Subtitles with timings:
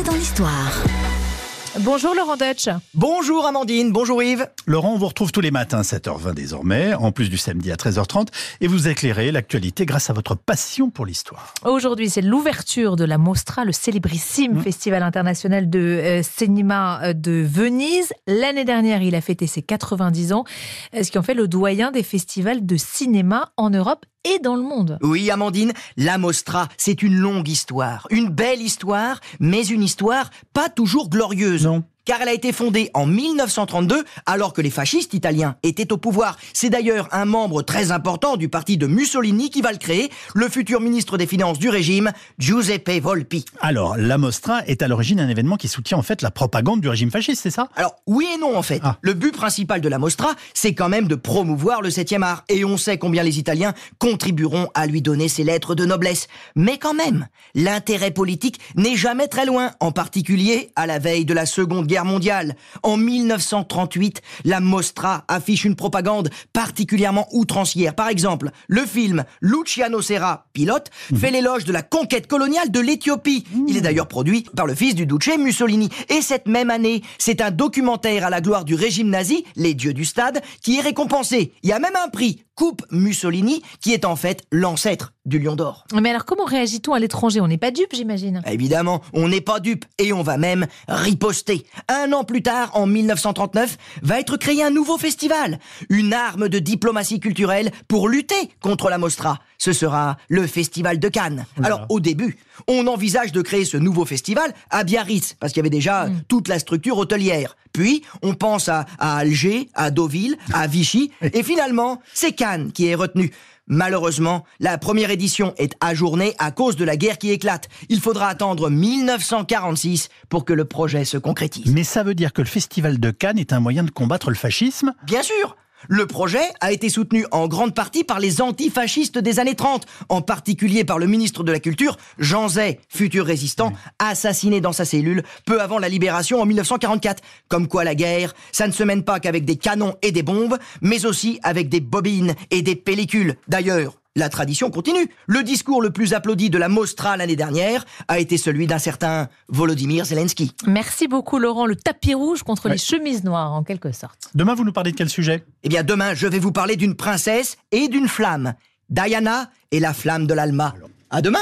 [0.00, 0.72] Dans l'histoire.
[1.80, 2.68] Bonjour Laurent Deutsch.
[2.94, 4.48] Bonjour Amandine, bonjour Yves.
[4.66, 8.28] Laurent, on vous retrouve tous les matins 7h20 désormais, en plus du samedi à 13h30,
[8.62, 11.52] et vous éclairez l'actualité grâce à votre passion pour l'histoire.
[11.64, 14.62] Aujourd'hui, c'est l'ouverture de la Mostra, le célébrissime Mmh.
[14.62, 18.12] festival international de euh, cinéma euh, de Venise.
[18.26, 20.44] L'année dernière, il a fêté ses 90 ans,
[20.94, 24.56] euh, ce qui en fait le doyen des festivals de cinéma en Europe et dans
[24.56, 24.98] le monde.
[25.02, 30.68] Oui Amandine, la Mostra, c'est une longue histoire, une belle histoire, mais une histoire pas
[30.68, 31.64] toujours glorieuse.
[31.64, 31.84] Non.
[32.04, 36.36] Car elle a été fondée en 1932 alors que les fascistes italiens étaient au pouvoir.
[36.52, 40.48] C'est d'ailleurs un membre très important du parti de Mussolini qui va le créer, le
[40.48, 43.44] futur ministre des Finances du régime, Giuseppe Volpi.
[43.60, 46.88] Alors, la Mostra est à l'origine d'un événement qui soutient en fait la propagande du
[46.88, 47.68] régime fasciste, c'est ça?
[47.76, 48.80] Alors, oui et non en fait.
[48.82, 48.98] Ah.
[49.00, 52.42] Le but principal de la Mostra, c'est quand même de promouvoir le 7e art.
[52.48, 56.26] Et on sait combien les Italiens contribueront à lui donner ses lettres de noblesse.
[56.56, 61.34] Mais quand même, l'intérêt politique n'est jamais très loin, en particulier à la veille de
[61.34, 62.56] la Seconde Guerre mondiale.
[62.82, 67.94] En 1938, la Mostra affiche une propagande particulièrement outrancière.
[67.94, 73.44] Par exemple, le film Luciano Serra, pilote, fait l'éloge de la conquête coloniale de l'Éthiopie.
[73.68, 75.90] Il est d'ailleurs produit par le fils du Duce Mussolini.
[76.08, 79.92] Et cette même année, c'est un documentaire à la gloire du régime nazi, Les Dieux
[79.92, 81.52] du Stade, qui est récompensé.
[81.62, 85.54] Il y a même un prix, Coupe Mussolini, qui est en fait l'ancêtre du Lion
[85.56, 85.84] d'Or.
[86.00, 87.40] Mais alors, comment réagit-on à l'étranger?
[87.40, 88.42] On n'est pas dupe, j'imagine.
[88.46, 91.64] Évidemment, on n'est pas dupe et on va même riposter.
[91.88, 96.58] Un an plus tard, en 1939, va être créé un nouveau festival, une arme de
[96.58, 99.38] diplomatie culturelle pour lutter contre la Mostra.
[99.64, 101.46] Ce sera le Festival de Cannes.
[101.62, 105.62] Alors, au début, on envisage de créer ce nouveau festival à Biarritz, parce qu'il y
[105.62, 107.56] avait déjà toute la structure hôtelière.
[107.72, 112.88] Puis, on pense à, à Alger, à Deauville, à Vichy, et finalement, c'est Cannes qui
[112.88, 113.30] est retenu.
[113.68, 117.68] Malheureusement, la première édition est ajournée à cause de la guerre qui éclate.
[117.88, 121.72] Il faudra attendre 1946 pour que le projet se concrétise.
[121.72, 124.36] Mais ça veut dire que le festival de Cannes est un moyen de combattre le
[124.36, 124.92] fascisme?
[125.06, 125.56] Bien sûr
[125.88, 130.22] le projet a été soutenu en grande partie par les antifascistes des années 30, en
[130.22, 135.22] particulier par le ministre de la Culture, Jean Zay, futur résistant, assassiné dans sa cellule
[135.46, 137.22] peu avant la libération en 1944.
[137.48, 140.58] Comme quoi la guerre, ça ne se mène pas qu'avec des canons et des bombes,
[140.80, 143.36] mais aussi avec des bobines et des pellicules.
[143.48, 145.08] D'ailleurs, la tradition continue.
[145.26, 149.28] Le discours le plus applaudi de la Mostra l'année dernière a été celui d'un certain
[149.48, 150.52] Volodymyr Zelensky.
[150.66, 151.66] Merci beaucoup Laurent.
[151.66, 152.72] Le tapis rouge contre Ouais.
[152.72, 154.28] les chemises noires, en quelque sorte.
[154.34, 155.44] Demain, vous nous parlez de quel sujet?
[155.62, 158.54] Eh bien, demain, je vais vous parler d'une princesse et d'une flamme.
[158.90, 160.74] Diana et la flamme de l'Alma.
[161.10, 161.40] À demain